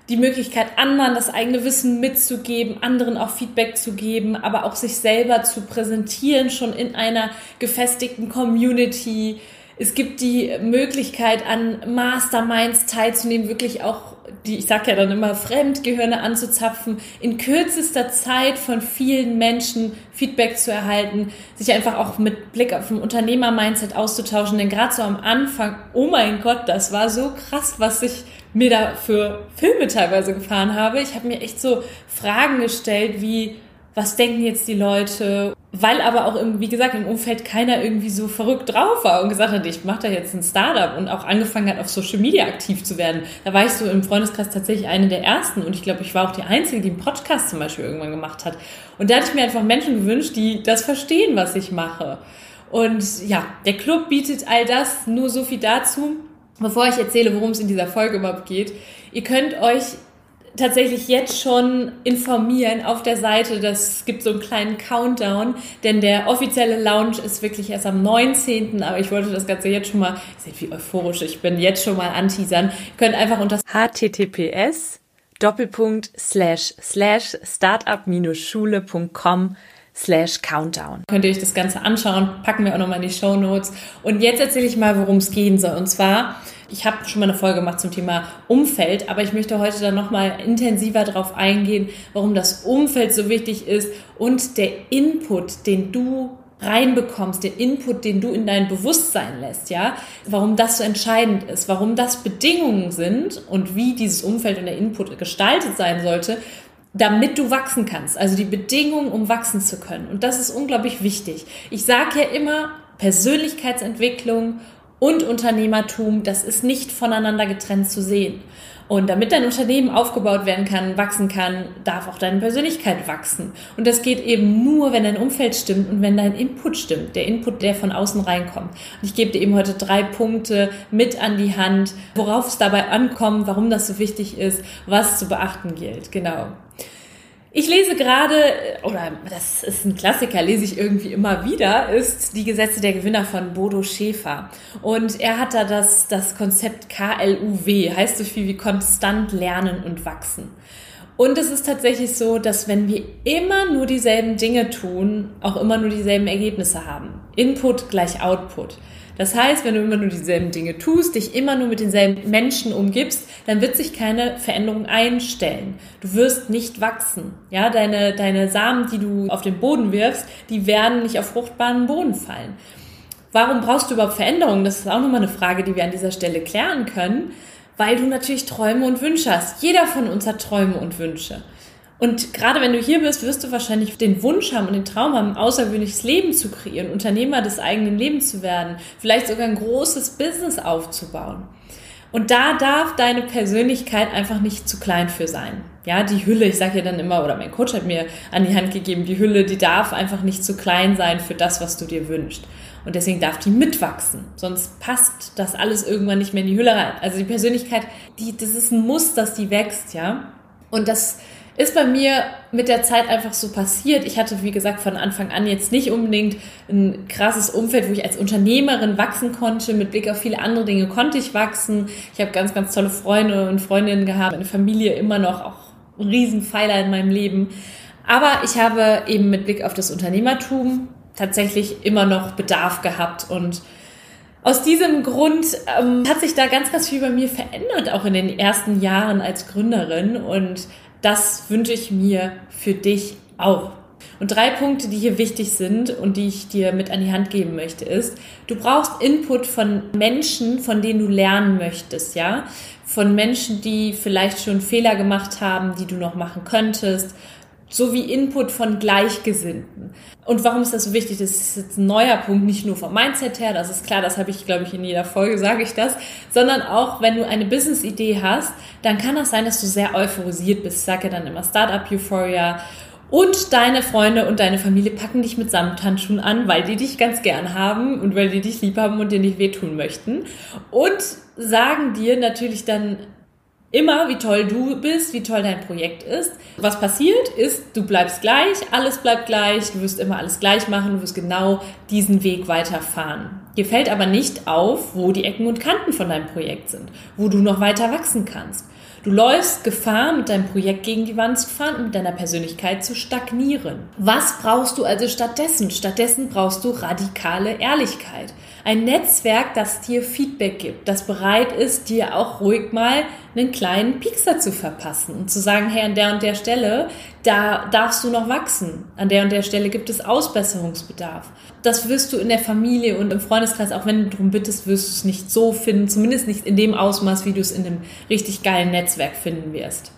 die 0.09 0.17
Möglichkeit, 0.17 0.67
anderen 0.77 1.15
das 1.15 1.33
eigene 1.33 1.63
Wissen 1.63 1.99
mitzugeben, 1.99 2.83
anderen 2.83 3.17
auch 3.17 3.29
Feedback 3.29 3.77
zu 3.77 3.93
geben, 3.93 4.35
aber 4.35 4.65
auch 4.65 4.75
sich 4.75 4.97
selber 4.97 5.43
zu 5.43 5.61
präsentieren, 5.61 6.49
schon 6.49 6.73
in 6.73 6.95
einer 6.95 7.29
gefestigten 7.59 8.27
Community. 8.27 9.39
Es 9.77 9.95
gibt 9.95 10.21
die 10.21 10.51
Möglichkeit, 10.61 11.47
an 11.47 11.93
Masterminds 11.95 12.85
teilzunehmen, 12.85 13.47
wirklich 13.47 13.83
auch 13.83 14.13
die, 14.45 14.57
ich 14.57 14.65
sag 14.65 14.87
ja 14.87 14.95
dann 14.95 15.11
immer, 15.11 15.35
Fremdgehirne 15.35 16.21
anzuzapfen, 16.21 16.97
in 17.21 17.37
kürzester 17.37 18.09
Zeit 18.09 18.57
von 18.59 18.81
vielen 18.81 19.37
Menschen 19.37 19.93
Feedback 20.11 20.57
zu 20.57 20.71
erhalten, 20.71 21.31
sich 21.55 21.73
einfach 21.73 21.97
auch 21.97 22.17
mit 22.19 22.51
Blick 22.51 22.73
auf 22.73 22.91
ein 22.91 23.01
Unternehmer-Mindset 23.01 23.95
auszutauschen. 23.95 24.57
Denn 24.57 24.69
gerade 24.69 24.93
so 24.93 25.01
am 25.01 25.15
Anfang, 25.15 25.77
oh 25.93 26.07
mein 26.07 26.41
Gott, 26.41 26.63
das 26.67 26.91
war 26.91 27.09
so 27.09 27.31
krass, 27.31 27.75
was 27.77 28.01
ich 28.01 28.23
mir 28.53 28.69
da 28.69 28.95
für 28.95 29.39
Filme 29.55 29.87
teilweise 29.87 30.33
gefahren 30.33 30.75
habe. 30.75 30.99
Ich 30.99 31.15
habe 31.15 31.27
mir 31.27 31.41
echt 31.41 31.59
so 31.59 31.83
Fragen 32.07 32.59
gestellt, 32.59 33.21
wie, 33.21 33.55
was 33.95 34.15
denken 34.15 34.43
jetzt 34.43 34.67
die 34.67 34.75
Leute? 34.75 35.55
Weil 35.71 36.01
aber 36.01 36.27
auch, 36.27 36.35
im, 36.35 36.59
wie 36.59 36.67
gesagt, 36.67 36.93
im 36.93 37.07
Umfeld 37.07 37.45
keiner 37.45 37.83
irgendwie 37.83 38.11
so 38.11 38.27
verrückt 38.27 38.71
drauf 38.71 39.03
war 39.03 39.23
und 39.23 39.29
gesagt 39.29 39.51
hat, 39.51 39.65
ich 39.65 39.83
mache 39.85 40.03
da 40.03 40.07
jetzt 40.07 40.35
ein 40.35 40.43
Startup 40.43 40.95
und 40.97 41.07
auch 41.07 41.25
angefangen 41.25 41.67
hat, 41.67 41.79
auf 41.79 41.89
Social 41.89 42.19
Media 42.19 42.45
aktiv 42.45 42.83
zu 42.83 42.99
werden. 42.99 43.23
Da 43.43 43.53
war 43.53 43.65
ich 43.65 43.71
so 43.71 43.85
im 43.85 44.03
Freundeskreis 44.03 44.51
tatsächlich 44.51 44.87
eine 44.87 45.07
der 45.07 45.23
ersten 45.23 45.63
und 45.63 45.75
ich 45.75 45.81
glaube, 45.81 46.03
ich 46.03 46.13
war 46.13 46.29
auch 46.29 46.35
die 46.35 46.43
Einzige, 46.43 46.79
die 46.79 46.89
einen 46.89 46.99
Podcast 46.99 47.49
zum 47.49 47.57
Beispiel 47.57 47.85
irgendwann 47.85 48.11
gemacht 48.11 48.45
hat. 48.45 48.55
Und 48.99 49.09
da 49.09 49.15
hatte 49.15 49.29
ich 49.29 49.33
mir 49.33 49.43
einfach 49.43 49.63
Menschen 49.63 49.95
gewünscht, 49.95 50.35
die 50.35 50.61
das 50.61 50.85
verstehen, 50.85 51.35
was 51.35 51.55
ich 51.55 51.71
mache. 51.71 52.19
Und 52.69 53.27
ja, 53.27 53.45
der 53.65 53.77
Club 53.77 54.09
bietet 54.09 54.47
all 54.47 54.65
das, 54.65 55.07
nur 55.07 55.29
so 55.29 55.43
viel 55.43 55.59
dazu. 55.59 56.17
Bevor 56.63 56.87
ich 56.87 56.97
erzähle, 56.97 57.35
worum 57.35 57.51
es 57.51 57.59
in 57.59 57.67
dieser 57.67 57.87
Folge 57.87 58.17
überhaupt 58.17 58.47
geht, 58.47 58.73
ihr 59.11 59.23
könnt 59.23 59.61
euch 59.61 59.83
tatsächlich 60.55 61.07
jetzt 61.07 61.41
schon 61.41 61.91
informieren 62.03 62.85
auf 62.85 63.03
der 63.03 63.17
Seite. 63.17 63.59
Das 63.59 64.05
gibt 64.05 64.23
so 64.23 64.31
einen 64.31 64.39
kleinen 64.39 64.77
Countdown, 64.77 65.55
denn 65.83 66.01
der 66.01 66.27
offizielle 66.27 66.81
Launch 66.81 67.19
ist 67.19 67.41
wirklich 67.41 67.69
erst 67.69 67.85
am 67.85 68.01
19. 68.01 68.83
Aber 68.83 68.99
ich 68.99 69.11
wollte 69.11 69.31
das 69.31 69.47
Ganze 69.47 69.69
jetzt 69.69 69.89
schon 69.89 69.99
mal, 69.99 70.15
seht 70.37 70.59
wie 70.61 70.71
euphorisch 70.71 71.21
ich 71.21 71.41
bin, 71.41 71.59
jetzt 71.59 71.83
schon 71.83 71.97
mal 71.97 72.09
anteasern. 72.09 72.67
Ihr 72.67 72.97
könnt 72.97 73.15
einfach 73.15 73.39
unter 73.39 73.59
https 73.65 74.99
Doppelpunkt 75.39 76.11
slash 76.17 76.73
slash 76.79 77.37
startup-schule.com 77.43 79.55
slash 79.95 80.41
countdown. 80.41 81.03
Könnt 81.07 81.25
ihr 81.25 81.31
euch 81.31 81.39
das 81.39 81.53
Ganze 81.53 81.81
anschauen, 81.81 82.29
packen 82.43 82.65
wir 82.65 82.73
auch 82.73 82.77
nochmal 82.77 83.03
in 83.03 83.09
die 83.09 83.13
Show 83.13 83.35
Notes. 83.35 83.73
Und 84.03 84.21
jetzt 84.21 84.39
erzähle 84.39 84.65
ich 84.65 84.77
mal, 84.77 84.97
worum 84.97 85.17
es 85.17 85.31
gehen 85.31 85.57
soll. 85.57 85.75
Und 85.75 85.87
zwar 85.87 86.35
ich 86.73 86.85
habe 86.85 87.07
schon 87.07 87.19
mal 87.19 87.29
eine 87.29 87.37
Folge 87.37 87.59
gemacht 87.59 87.79
zum 87.79 87.91
Thema 87.91 88.23
Umfeld, 88.47 89.07
aber 89.07 89.21
ich 89.21 89.31
möchte 89.31 89.59
heute 89.59 89.79
dann 89.79 89.93
nochmal 89.93 90.39
intensiver 90.43 91.03
darauf 91.03 91.35
eingehen, 91.35 91.89
warum 92.13 92.33
das 92.33 92.63
Umfeld 92.65 93.13
so 93.13 93.29
wichtig 93.29 93.67
ist 93.67 93.89
und 94.17 94.57
der 94.57 94.71
Input, 94.89 95.67
den 95.67 95.91
du 95.91 96.31
reinbekommst, 96.59 97.43
den 97.43 97.57
Input, 97.57 98.03
den 98.05 98.21
du 98.21 98.31
in 98.31 98.47
dein 98.47 98.67
Bewusstsein 98.67 99.39
lässt, 99.39 99.69
ja, 99.69 99.95
warum 100.25 100.55
das 100.55 100.79
so 100.79 100.83
entscheidend 100.83 101.43
ist, 101.43 101.69
warum 101.69 101.95
das 101.95 102.23
Bedingungen 102.23 102.91
sind 102.91 103.41
und 103.49 103.75
wie 103.75 103.93
dieses 103.93 104.23
Umfeld 104.23 104.57
und 104.57 104.65
der 104.65 104.77
Input 104.77 105.19
gestaltet 105.19 105.77
sein 105.77 106.01
sollte, 106.01 106.37
damit 106.93 107.37
du 107.37 107.51
wachsen 107.51 107.85
kannst. 107.85 108.17
Also 108.17 108.35
die 108.35 108.45
Bedingungen, 108.45 109.11
um 109.11 109.29
wachsen 109.29 109.61
zu 109.61 109.79
können. 109.79 110.07
Und 110.07 110.23
das 110.23 110.39
ist 110.39 110.51
unglaublich 110.51 111.03
wichtig. 111.03 111.45
Ich 111.69 111.85
sage 111.85 112.19
ja 112.21 112.25
immer, 112.29 112.69
Persönlichkeitsentwicklung 112.97 114.59
und 115.03 115.21
Unternehmertum, 115.21 116.23
das 116.23 116.45
ist 116.45 116.63
nicht 116.63 116.89
voneinander 116.89 117.45
getrennt 117.45 117.89
zu 117.89 118.01
sehen. 118.01 118.39
Und 118.87 119.09
damit 119.09 119.33
dein 119.33 119.43
Unternehmen 119.43 119.89
aufgebaut 119.89 120.45
werden 120.45 120.63
kann, 120.63 120.97
wachsen 120.97 121.27
kann, 121.27 121.65
darf 121.83 122.07
auch 122.07 122.17
deine 122.17 122.39
Persönlichkeit 122.39 123.05
wachsen. 123.05 123.51
Und 123.75 123.85
das 123.85 124.01
geht 124.01 124.23
eben 124.23 124.63
nur, 124.63 124.93
wenn 124.93 125.03
dein 125.03 125.17
Umfeld 125.17 125.55
stimmt 125.55 125.89
und 125.89 126.01
wenn 126.01 126.15
dein 126.15 126.33
Input 126.35 126.77
stimmt, 126.77 127.17
der 127.17 127.25
Input, 127.27 127.61
der 127.61 127.75
von 127.75 127.91
außen 127.91 128.21
reinkommt. 128.21 128.71
Und 128.71 129.03
ich 129.03 129.13
gebe 129.13 129.31
dir 129.31 129.41
eben 129.41 129.55
heute 129.55 129.73
drei 129.73 130.03
Punkte 130.03 130.69
mit 130.89 131.21
an 131.21 131.35
die 131.37 131.57
Hand, 131.57 131.93
worauf 132.15 132.47
es 132.47 132.57
dabei 132.57 132.87
ankommt, 132.87 133.45
warum 133.45 133.69
das 133.69 133.87
so 133.87 133.99
wichtig 133.99 134.37
ist, 134.37 134.63
was 134.85 135.19
zu 135.19 135.27
beachten 135.27 135.75
gilt. 135.75 136.13
Genau. 136.13 136.47
Ich 137.55 137.67
lese 137.67 137.95
gerade, 137.95 138.33
oder 138.81 139.11
das 139.29 139.61
ist 139.61 139.85
ein 139.85 139.95
Klassiker, 139.95 140.41
lese 140.41 140.63
ich 140.63 140.75
irgendwie 140.75 141.13
immer 141.13 141.45
wieder, 141.45 141.89
ist 141.89 142.35
die 142.35 142.45
Gesetze 142.45 142.81
der 142.81 142.93
Gewinner 142.93 143.25
von 143.25 143.53
Bodo 143.53 143.83
Schäfer. 143.83 144.49
Und 144.81 145.21
er 145.21 145.39
hat 145.39 145.53
da 145.53 145.63
das, 145.63 146.07
das 146.07 146.35
Konzept 146.35 146.89
KLUW, 146.89 147.95
heißt 147.95 148.17
so 148.17 148.23
viel 148.23 148.47
wie 148.47 148.57
konstant 148.57 149.33
lernen 149.33 149.83
und 149.83 150.03
wachsen. 150.03 150.49
Und 151.15 151.37
es 151.37 151.51
ist 151.51 151.67
tatsächlich 151.67 152.15
so, 152.15 152.39
dass 152.39 152.67
wenn 152.67 152.87
wir 152.87 153.03
immer 153.23 153.71
nur 153.71 153.85
dieselben 153.85 154.35
Dinge 154.37 154.71
tun, 154.71 155.29
auch 155.39 155.55
immer 155.55 155.77
nur 155.77 155.91
dieselben 155.91 156.25
Ergebnisse 156.25 156.87
haben. 156.87 157.21
Input 157.35 157.91
gleich 157.91 158.19
Output. 158.23 158.79
Das 159.17 159.35
heißt, 159.35 159.63
wenn 159.63 159.75
du 159.75 159.81
immer 159.81 159.97
nur 159.97 160.09
dieselben 160.09 160.51
Dinge 160.51 160.77
tust, 160.77 161.15
dich 161.15 161.35
immer 161.35 161.55
nur 161.55 161.67
mit 161.67 161.79
denselben 161.79 162.29
Menschen 162.29 162.73
umgibst, 162.73 163.29
dann 163.45 163.61
wird 163.61 163.75
sich 163.75 163.93
keine 163.93 164.37
Veränderung 164.39 164.85
einstellen. 164.87 165.75
Du 166.01 166.13
wirst 166.13 166.49
nicht 166.49 166.81
wachsen. 166.81 167.33
Ja, 167.51 167.69
deine, 167.69 168.15
deine 168.15 168.49
Samen, 168.49 168.89
die 168.91 168.97
du 168.97 169.27
auf 169.29 169.41
den 169.41 169.59
Boden 169.59 169.91
wirfst, 169.91 170.25
die 170.49 170.65
werden 170.65 171.03
nicht 171.03 171.19
auf 171.19 171.27
fruchtbaren 171.27 171.85
Boden 171.85 172.15
fallen. 172.15 172.55
Warum 173.31 173.61
brauchst 173.61 173.89
du 173.89 173.95
überhaupt 173.95 174.15
Veränderungen? 174.15 174.63
Das 174.63 174.79
ist 174.79 174.87
auch 174.87 175.01
nochmal 175.01 175.17
eine 175.17 175.27
Frage, 175.27 175.63
die 175.63 175.75
wir 175.75 175.83
an 175.83 175.91
dieser 175.91 176.11
Stelle 176.11 176.41
klären 176.41 176.85
können, 176.85 177.31
weil 177.77 177.95
du 177.95 178.05
natürlich 178.05 178.45
Träume 178.45 178.85
und 178.85 179.01
Wünsche 179.01 179.31
hast. 179.31 179.61
Jeder 179.63 179.87
von 179.87 180.07
uns 180.07 180.27
hat 180.27 180.41
Träume 180.41 180.75
und 180.75 180.99
Wünsche. 180.99 181.41
Und 182.03 182.33
gerade 182.33 182.59
wenn 182.59 182.73
du 182.73 182.79
hier 182.79 182.99
bist, 182.99 183.23
wirst 183.23 183.45
du 183.45 183.51
wahrscheinlich 183.53 183.97
den 183.97 184.21
Wunsch 184.23 184.51
haben 184.51 184.67
und 184.67 184.73
den 184.73 184.83
Traum 184.83 185.13
haben, 185.13 185.29
ein 185.29 185.37
außergewöhnliches 185.37 186.03
Leben 186.03 186.33
zu 186.33 186.51
kreieren, 186.51 186.91
Unternehmer 186.91 187.41
des 187.41 187.59
eigenen 187.59 187.97
Lebens 187.97 188.29
zu 188.29 188.41
werden, 188.41 188.75
vielleicht 188.99 189.27
sogar 189.27 189.45
ein 189.45 189.55
großes 189.55 190.17
Business 190.17 190.59
aufzubauen. 190.59 191.43
Und 192.11 192.29
da 192.29 192.57
darf 192.57 192.97
deine 192.97 193.21
Persönlichkeit 193.21 194.13
einfach 194.13 194.41
nicht 194.41 194.67
zu 194.67 194.81
klein 194.81 195.07
für 195.07 195.29
sein. 195.29 195.63
Ja, 195.85 196.03
die 196.03 196.25
Hülle, 196.25 196.43
ich 196.43 196.57
sage 196.57 196.79
ja 196.79 196.83
dann 196.83 196.99
immer, 196.99 197.23
oder 197.23 197.37
mein 197.37 197.51
Coach 197.51 197.71
hat 197.71 197.85
mir 197.85 198.07
an 198.33 198.45
die 198.45 198.53
Hand 198.53 198.73
gegeben, 198.73 199.05
die 199.05 199.17
Hülle, 199.17 199.45
die 199.45 199.57
darf 199.57 199.93
einfach 199.93 200.23
nicht 200.23 200.43
zu 200.43 200.57
klein 200.57 200.97
sein 200.97 201.21
für 201.21 201.35
das, 201.35 201.61
was 201.61 201.77
du 201.77 201.85
dir 201.85 202.09
wünschst. 202.09 202.43
Und 202.83 202.95
deswegen 202.95 203.21
darf 203.21 203.37
die 203.37 203.49
mitwachsen. 203.49 204.25
Sonst 204.35 204.77
passt 204.81 205.31
das 205.37 205.55
alles 205.55 205.87
irgendwann 205.87 206.17
nicht 206.17 206.33
mehr 206.33 206.43
in 206.43 206.49
die 206.49 206.57
Hülle 206.57 206.75
rein. 206.75 206.95
Also 206.99 207.17
die 207.17 207.23
Persönlichkeit, 207.23 207.83
die, 208.19 208.35
das 208.35 208.49
ist 208.49 208.73
ein 208.73 208.85
Muss, 208.85 209.13
dass 209.13 209.35
die 209.35 209.49
wächst, 209.49 209.93
ja. 209.93 210.33
Und 210.69 210.89
das 210.89 211.19
ist 211.55 211.75
bei 211.75 211.85
mir 211.85 212.23
mit 212.51 212.67
der 212.67 212.81
Zeit 212.81 213.07
einfach 213.07 213.33
so 213.33 213.51
passiert. 213.51 214.05
Ich 214.05 214.17
hatte, 214.17 214.41
wie 214.41 214.51
gesagt, 214.51 214.79
von 214.79 214.97
Anfang 214.97 215.31
an 215.31 215.45
jetzt 215.45 215.71
nicht 215.71 215.91
unbedingt 215.91 216.37
ein 216.67 217.07
krasses 217.07 217.49
Umfeld, 217.51 217.87
wo 217.87 217.93
ich 217.93 218.03
als 218.03 218.17
Unternehmerin 218.17 218.97
wachsen 218.97 219.33
konnte. 219.33 219.73
Mit 219.73 219.91
Blick 219.91 220.09
auf 220.09 220.19
viele 220.19 220.39
andere 220.39 220.65
Dinge 220.65 220.87
konnte 220.87 221.19
ich 221.19 221.33
wachsen. 221.33 221.87
Ich 222.13 222.21
habe 222.21 222.31
ganz, 222.31 222.53
ganz 222.53 222.73
tolle 222.73 222.89
Freunde 222.89 223.49
und 223.49 223.59
Freundinnen 223.59 224.05
gehabt. 224.05 224.31
Meine 224.31 224.45
Familie 224.45 224.93
immer 224.93 225.19
noch 225.19 225.41
auch 225.41 225.99
ein 225.99 226.07
Riesenpfeiler 226.07 226.79
in 226.79 226.89
meinem 226.89 227.11
Leben. 227.11 227.49
Aber 228.07 228.43
ich 228.43 228.59
habe 228.59 229.03
eben 229.07 229.29
mit 229.29 229.45
Blick 229.45 229.63
auf 229.63 229.75
das 229.75 229.91
Unternehmertum 229.91 230.87
tatsächlich 231.15 231.85
immer 231.85 232.05
noch 232.05 232.31
Bedarf 232.31 232.81
gehabt 232.81 233.29
und 233.29 233.61
aus 234.43 234.61
diesem 234.61 235.03
Grund 235.03 235.45
ähm, 235.79 236.03
hat 236.07 236.19
sich 236.19 236.35
da 236.35 236.47
ganz, 236.47 236.69
ganz 236.69 236.89
viel 236.89 236.99
bei 236.99 237.09
mir 237.09 237.29
verändert, 237.29 237.93
auch 237.93 238.03
in 238.03 238.13
den 238.13 238.37
ersten 238.37 238.81
Jahren 238.81 239.21
als 239.21 239.47
Gründerin. 239.47 240.17
Und 240.17 240.67
das 241.03 241.43
wünsche 241.49 241.73
ich 241.73 241.91
mir 241.91 242.31
für 242.49 242.73
dich 242.73 243.17
auch. 243.37 243.71
Und 244.19 244.31
drei 244.31 244.51
Punkte, 244.51 244.87
die 244.87 244.97
hier 244.97 245.17
wichtig 245.17 245.51
sind 245.51 245.89
und 245.89 246.17
die 246.17 246.27
ich 246.27 246.47
dir 246.47 246.71
mit 246.71 246.91
an 246.91 247.01
die 247.01 247.11
Hand 247.11 247.29
geben 247.29 247.55
möchte, 247.55 247.83
ist, 247.83 248.17
du 248.47 248.55
brauchst 248.55 249.01
Input 249.01 249.45
von 249.45 249.83
Menschen, 249.95 250.59
von 250.59 250.81
denen 250.81 250.99
du 250.99 251.07
lernen 251.07 251.57
möchtest, 251.57 252.15
ja? 252.15 252.45
Von 252.85 253.15
Menschen, 253.15 253.59
die 253.61 253.93
vielleicht 253.93 254.39
schon 254.39 254.61
Fehler 254.61 254.95
gemacht 254.95 255.41
haben, 255.41 255.75
die 255.77 255.85
du 255.85 255.95
noch 255.95 256.15
machen 256.15 256.43
könntest, 256.45 257.15
sowie 257.73 258.01
Input 258.01 258.51
von 258.51 258.77
Gleichgesinnten. 258.77 259.91
Und 260.25 260.43
warum 260.43 260.61
ist 260.61 260.73
das 260.73 260.85
so 260.85 260.93
wichtig? 260.93 261.17
Das 261.17 261.31
ist 261.31 261.57
jetzt 261.57 261.77
ein 261.77 261.87
neuer 261.87 262.17
Punkt, 262.17 262.45
nicht 262.45 262.65
nur 262.65 262.75
vom 262.75 262.93
Mindset 262.93 263.39
her, 263.39 263.53
das 263.53 263.69
ist 263.69 263.85
klar, 263.85 264.01
das 264.01 264.17
habe 264.17 264.29
ich, 264.29 264.45
glaube 264.45 264.63
ich, 264.63 264.73
in 264.73 264.83
jeder 264.83 265.03
Folge 265.03 265.37
sage 265.37 265.63
ich 265.63 265.73
das, 265.73 265.95
sondern 266.31 266.61
auch, 266.61 267.01
wenn 267.01 267.17
du 267.17 267.25
eine 267.25 267.45
Business-Idee 267.45 268.21
hast, 268.21 268.53
dann 268.83 268.99
kann 268.99 269.15
das 269.15 269.31
sein, 269.31 269.43
dass 269.43 269.59
du 269.59 269.67
sehr 269.67 269.95
euphorisiert 269.95 270.63
bist. 270.63 270.77
Ich 270.77 270.83
sage 270.83 271.05
ja 271.05 271.09
dann 271.09 271.27
immer 271.27 271.43
Startup 271.43 271.91
Euphoria. 271.91 272.59
Und 273.09 273.53
deine 273.53 273.83
Freunde 273.83 274.27
und 274.27 274.39
deine 274.39 274.57
Familie 274.57 274.91
packen 274.91 275.21
dich 275.21 275.37
mit 275.37 275.51
Samthandschuhen 275.51 276.19
an, 276.19 276.47
weil 276.47 276.63
die 276.63 276.75
dich 276.75 276.97
ganz 276.97 277.21
gern 277.21 277.53
haben 277.53 278.01
und 278.01 278.15
weil 278.15 278.29
die 278.29 278.41
dich 278.41 278.61
lieb 278.61 278.77
haben 278.77 278.99
und 278.99 279.11
dir 279.11 279.19
nicht 279.19 279.37
wehtun 279.37 279.75
möchten. 279.75 280.25
Und 280.71 280.97
sagen 281.37 281.93
dir 281.93 282.17
natürlich 282.17 282.65
dann 282.65 282.97
immer, 283.73 284.07
wie 284.07 284.17
toll 284.17 284.45
du 284.45 284.79
bist, 284.79 285.13
wie 285.13 285.23
toll 285.23 285.41
dein 285.41 285.59
Projekt 285.61 286.03
ist. 286.03 286.31
Was 286.57 286.79
passiert 286.79 287.27
ist, 287.29 287.63
du 287.75 287.83
bleibst 287.83 288.21
gleich, 288.21 288.57
alles 288.71 288.99
bleibt 288.99 289.25
gleich, 289.25 289.71
du 289.71 289.81
wirst 289.81 289.99
immer 289.99 290.17
alles 290.17 290.39
gleich 290.39 290.67
machen, 290.69 290.93
du 290.93 291.01
wirst 291.01 291.15
genau 291.15 291.59
diesen 291.89 292.23
Weg 292.23 292.47
weiterfahren. 292.47 293.41
Dir 293.57 293.65
fällt 293.65 293.91
aber 293.91 294.05
nicht 294.05 294.47
auf, 294.47 294.95
wo 294.95 295.11
die 295.11 295.25
Ecken 295.25 295.47
und 295.47 295.59
Kanten 295.59 295.91
von 295.91 296.09
deinem 296.09 296.27
Projekt 296.27 296.69
sind, 296.69 296.91
wo 297.17 297.27
du 297.27 297.39
noch 297.39 297.59
weiter 297.59 297.91
wachsen 297.91 298.25
kannst. 298.25 298.65
Du 299.03 299.11
läufst 299.11 299.63
Gefahr, 299.63 300.13
mit 300.13 300.29
deinem 300.29 300.47
Projekt 300.47 300.83
gegen 300.83 301.05
die 301.05 301.17
Wand 301.17 301.37
zu 301.37 301.49
fahren 301.49 301.75
und 301.75 301.83
mit 301.85 301.95
deiner 301.95 302.13
Persönlichkeit 302.13 302.85
zu 302.85 302.95
stagnieren. 302.95 303.79
Was 303.97 304.37
brauchst 304.41 304.77
du 304.77 304.85
also 304.85 305.07
stattdessen? 305.07 305.71
Stattdessen 305.71 306.29
brauchst 306.29 306.63
du 306.63 306.69
radikale 306.69 307.59
Ehrlichkeit. 307.59 308.33
Ein 308.65 308.85
Netzwerk, 308.85 309.55
das 309.55 309.81
dir 309.81 310.01
Feedback 310.01 310.59
gibt, 310.59 310.87
das 310.87 311.05
bereit 311.05 311.51
ist, 311.51 311.89
dir 311.89 312.15
auch 312.15 312.39
ruhig 312.39 312.71
mal 312.71 313.03
einen 313.35 313.51
kleinen 313.51 313.99
Piekser 313.99 314.39
zu 314.39 314.53
verpassen 314.53 315.15
und 315.15 315.29
zu 315.29 315.41
sagen, 315.41 315.69
hey, 315.69 315.83
an 315.83 315.95
der 315.95 316.13
und 316.13 316.23
der 316.23 316.33
Stelle, 316.33 316.87
da 317.23 317.65
darfst 317.71 318.05
du 318.05 318.09
noch 318.09 318.29
wachsen. 318.29 318.85
An 318.95 319.09
der 319.09 319.23
und 319.23 319.33
der 319.33 319.41
Stelle 319.41 319.69
gibt 319.69 319.89
es 319.89 319.99
Ausbesserungsbedarf. 319.99 321.29
Das 321.61 321.89
wirst 321.89 322.13
du 322.13 322.17
in 322.17 322.29
der 322.29 322.39
Familie 322.39 322.97
und 322.99 323.11
im 323.11 323.19
Freundeskreis, 323.19 323.73
auch 323.73 323.85
wenn 323.85 324.05
du 324.05 324.09
darum 324.11 324.31
bittest, 324.31 324.65
wirst 324.65 324.87
du 324.87 324.91
es 324.91 325.03
nicht 325.03 325.29
so 325.29 325.51
finden, 325.51 325.89
zumindest 325.89 326.27
nicht 326.27 326.45
in 326.45 326.55
dem 326.55 326.73
Ausmaß, 326.73 327.25
wie 327.25 327.33
du 327.33 327.41
es 327.41 327.51
in 327.51 327.65
einem 327.65 327.81
richtig 328.09 328.43
geilen 328.43 328.71
Netzwerk 328.71 329.17
finden 329.17 329.51
wirst. 329.51 329.91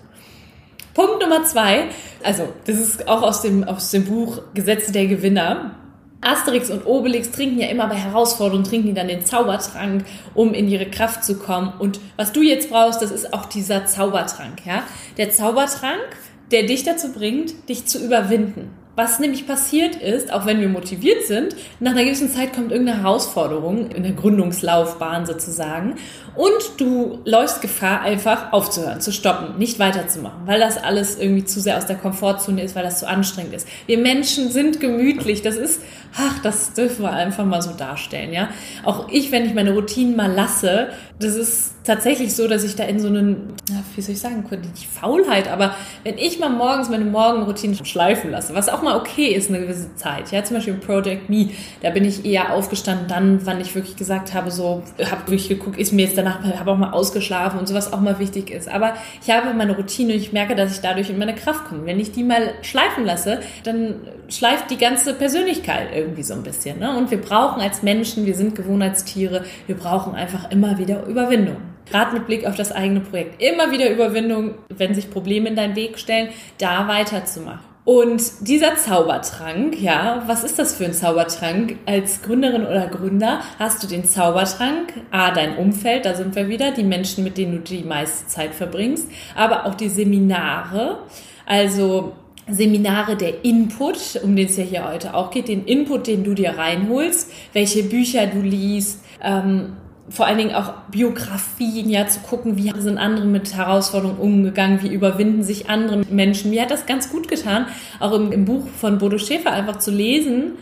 Punkt 0.96 1.22
Nummer 1.22 1.44
zwei, 1.44 1.90
also 2.24 2.48
das 2.66 2.78
ist 2.78 3.08
auch 3.08 3.22
aus 3.22 3.44
dem, 3.44 3.64
aus 3.64 3.92
dem 3.92 4.06
Buch 4.06 4.42
Gesetze 4.56 4.92
der 4.92 5.06
Gewinner. 5.06 5.76
Asterix 6.22 6.72
und 6.72 6.86
Obelix 6.86 7.32
trinken 7.32 7.60
ja 7.60 7.68
immer 7.68 7.88
bei 7.88 7.96
Herausforderungen, 7.96 8.64
trinken 8.64 8.88
die 8.88 8.94
dann 8.94 9.08
den 9.08 9.26
Zaubertrank, 9.26 10.06
um 10.34 10.54
in 10.54 10.68
ihre 10.68 10.88
Kraft 10.88 11.24
zu 11.24 11.38
kommen. 11.38 11.74
Und 11.78 12.00
was 12.18 12.32
du 12.32 12.42
jetzt 12.42 12.70
brauchst, 12.70 13.02
das 13.02 13.12
ist 13.12 13.34
auch 13.34 13.46
dieser 13.46 13.86
Zaubertrank, 13.86 14.66
ja. 14.66 14.84
Der 15.18 15.30
Zaubertrank, 15.30 16.18
der 16.52 16.64
dich 16.64 16.84
dazu 16.84 17.12
bringt, 17.12 17.70
dich 17.70 17.86
zu 17.86 18.04
überwinden. 18.04 18.72
Was 18.96 19.20
nämlich 19.20 19.46
passiert 19.46 19.98
ist, 19.98 20.32
auch 20.32 20.46
wenn 20.46 20.62
wir 20.62 20.70
motiviert 20.70 21.26
sind, 21.26 21.54
nach 21.82 21.92
einer 21.92 22.06
gewissen 22.06 22.30
Zeit 22.30 22.54
kommt 22.54 22.72
irgendeine 22.72 23.04
Herausforderung 23.04 23.92
in 23.92 24.04
der 24.04 24.14
Gründungslaufbahn 24.14 25.26
sozusagen 25.26 25.96
und 26.36 26.54
du 26.78 27.20
läufst 27.26 27.62
Gefahr, 27.62 28.02
einfach 28.02 28.54
aufzuhören, 28.54 29.02
zu 29.02 29.12
stoppen, 29.12 29.58
nicht 29.58 29.80
weiterzumachen, 29.80 30.48
weil 30.48 30.62
das 30.62 30.78
alles 30.78 31.20
irgendwie 31.20 31.44
zu 31.44 31.60
sehr 31.60 31.78
aus 31.78 31.86
der 31.86 31.98
Komfortzone 31.98 32.64
ist, 32.64 32.74
weil 32.76 32.84
das 32.84 33.00
zu 33.00 33.08
anstrengend 33.08 33.54
ist. 33.54 33.68
Wir 33.86 33.98
Menschen 33.98 34.50
sind 34.50 34.80
gemütlich, 34.80 35.42
das 35.42 35.58
ist, 35.58 35.82
ach, 36.18 36.40
das 36.40 36.74
dürfen 36.74 37.04
wir 37.04 37.12
einfach 37.12 37.46
mal 37.46 37.62
so 37.62 37.72
darstellen, 37.72 38.32
ja. 38.32 38.50
Auch 38.84 39.10
ich, 39.10 39.32
wenn 39.32 39.46
ich 39.46 39.54
meine 39.54 39.74
Routinen 39.74 40.16
mal 40.16 40.32
lasse, 40.32 40.90
das 41.20 41.36
ist 41.36 41.76
tatsächlich 41.86 42.36
so, 42.36 42.48
dass 42.48 42.64
ich 42.64 42.76
da 42.76 42.84
in 42.84 43.00
so 43.00 43.08
einen, 43.08 43.54
wie 43.96 44.02
soll 44.02 44.14
ich 44.14 44.20
sagen, 44.20 44.44
nicht 44.50 44.88
Faulheit, 44.88 45.50
aber 45.50 45.76
wenn 46.04 46.18
ich 46.18 46.40
mal 46.40 46.50
morgens 46.50 46.90
meine 46.90 47.06
Morgenroutine 47.06 47.76
schleifen 47.86 48.32
lasse, 48.32 48.54
was 48.56 48.70
auch 48.70 48.82
mal 48.82 48.98
okay 48.98 49.28
ist 49.28 49.50
eine 49.50 49.60
gewisse 49.60 49.96
Zeit, 49.96 50.32
ja, 50.32 50.44
zum 50.44 50.58
Beispiel 50.58 50.74
Project 50.76 51.30
Me, 51.30 51.52
da 51.82 51.92
bin 51.92 52.04
ich 52.04 52.26
eher 52.26 52.54
aufgestanden 52.54 53.08
dann, 53.08 53.46
wann 53.46 53.62
ich 53.62 53.76
wirklich 53.76 53.96
gesagt 53.96 54.34
habe, 54.34 54.52
so, 54.52 54.84
habe 55.00 55.22
wirklich 55.28 55.50
geguckt, 55.50 55.78
ist 55.78 55.94
mir 55.94 56.06
jetzt 56.06 56.18
danach, 56.18 56.44
habe 56.44 56.72
auch 56.72 56.78
mal 56.78 56.92
ausgeschlafen 56.92 57.60
und 57.60 57.68
sowas 57.68 57.94
auch 57.94 58.02
mal 58.02 58.20
wichtig 58.20 58.50
ist, 58.52 58.68
aber 58.68 58.94
ich 59.24 59.30
habe 59.34 59.54
meine 59.54 59.76
Routine 59.76 60.14
und 60.14 60.20
ich 60.20 60.34
merke, 60.34 60.56
dass 60.56 60.74
ich 60.74 60.82
dadurch 60.82 61.10
in 61.10 61.18
meine 61.18 61.36
Kraft 61.36 61.66
komme. 61.66 61.86
Wenn 61.86 62.00
ich 62.00 62.12
die 62.12 62.24
mal 62.24 62.54
schleifen 62.62 63.06
lasse, 63.06 63.40
dann 63.64 63.96
schleift 64.30 64.72
die 64.72 64.78
ganze 64.78 65.14
Persönlichkeit 65.14 65.90
irgendwie 65.94 66.05
so 66.24 66.34
ein 66.34 66.44
bisschen, 66.44 66.80
ne? 66.80 66.98
und 66.98 67.12
wir 67.12 67.20
brauchen 67.20 67.62
als 67.62 67.84
Menschen, 67.84 68.26
wir 68.26 68.36
sind 68.36 68.56
Gewohnheitstiere, 68.56 69.44
wir 69.68 69.76
brauchen 69.76 70.16
einfach 70.16 70.52
immer 70.52 70.78
wieder 70.78 71.06
Überwindung. 71.06 71.58
Gerade 71.90 72.14
mit 72.14 72.26
Blick 72.26 72.48
auf 72.48 72.56
das 72.56 72.72
eigene 72.72 73.00
Projekt. 73.00 73.42
Immer 73.42 73.72
wieder 73.72 73.90
Überwindung, 73.92 74.56
wenn 74.70 74.96
sich 74.96 75.12
Probleme 75.12 75.50
in 75.50 75.56
deinen 75.56 75.76
Weg 75.76 76.00
stellen, 76.00 76.30
da 76.58 76.88
weiterzumachen. 76.88 77.76
Und 77.86 78.48
dieser 78.48 78.78
Zaubertrank, 78.78 79.80
ja, 79.80 80.24
was 80.26 80.44
ist 80.44 80.58
das 80.58 80.74
für 80.74 80.86
ein 80.86 80.94
Zaubertrank? 80.94 81.78
Als 81.86 82.24
Gründerin 82.24 82.66
oder 82.66 82.88
Gründer 82.88 83.42
hast 83.60 83.84
du 83.84 83.88
den 83.88 84.06
Zaubertrank, 84.06 84.92
A, 85.12 85.30
dein 85.30 85.56
Umfeld, 85.58 86.04
da 86.04 86.16
sind 86.16 86.36
wir 86.36 86.50
wieder, 86.50 86.72
die 86.72 86.84
Menschen, 86.84 87.24
mit 87.24 87.38
denen 87.38 87.58
du 87.58 87.60
die 87.60 87.84
meiste 87.84 88.26
Zeit 88.26 88.56
verbringst, 88.56 89.08
aber 89.36 89.68
auch 89.68 89.76
die 89.76 89.90
Seminare, 89.90 90.98
also 91.46 92.14
Seminare 92.48 93.16
der 93.16 93.44
Input, 93.44 94.20
um 94.24 94.36
den 94.36 94.46
es 94.48 94.58
ja 94.58 94.64
hier 94.64 94.88
heute 94.88 95.16
auch 95.16 95.32
geht, 95.32 95.48
den 95.48 95.66
Input, 95.66 96.08
den 96.08 96.24
du 96.24 96.34
dir 96.34 96.58
reinholst, 96.58 97.32
welche 97.54 97.84
Bücher 97.84 98.28
du 98.28 98.42
liest, 98.42 99.04
ähm, 99.24 99.74
vor 100.10 100.28
allen 100.28 100.38
Dingen 100.38 100.54
auch 100.54 100.74
Biografien, 100.92 101.90
ja, 101.90 102.08
zu 102.08 102.20
gucken, 102.20 102.58
wie 102.58 102.72
sind 102.80 103.00
andere 103.00 103.25
mit 103.25 103.56
Herausforderungen 103.56 104.20
umgegangen, 104.20 104.84
wie 104.84 104.94
überwinden 104.94 105.42
sich 105.42 105.70
andere 105.70 106.04
Menschen. 106.10 106.52
Mir 106.52 106.62
hat 106.62 106.70
das 106.70 106.86
ganz 106.86 107.10
gut 107.10 107.28
getan, 107.28 107.66
auch 108.00 108.14
im, 108.14 108.32
im 108.32 108.46
Buch 108.46 108.68
von 108.80 109.00
Bodo 109.00 109.18
Schäfer 109.18 109.52
einfach 109.52 109.80
zu 109.80 109.90
lesen, 109.90 110.54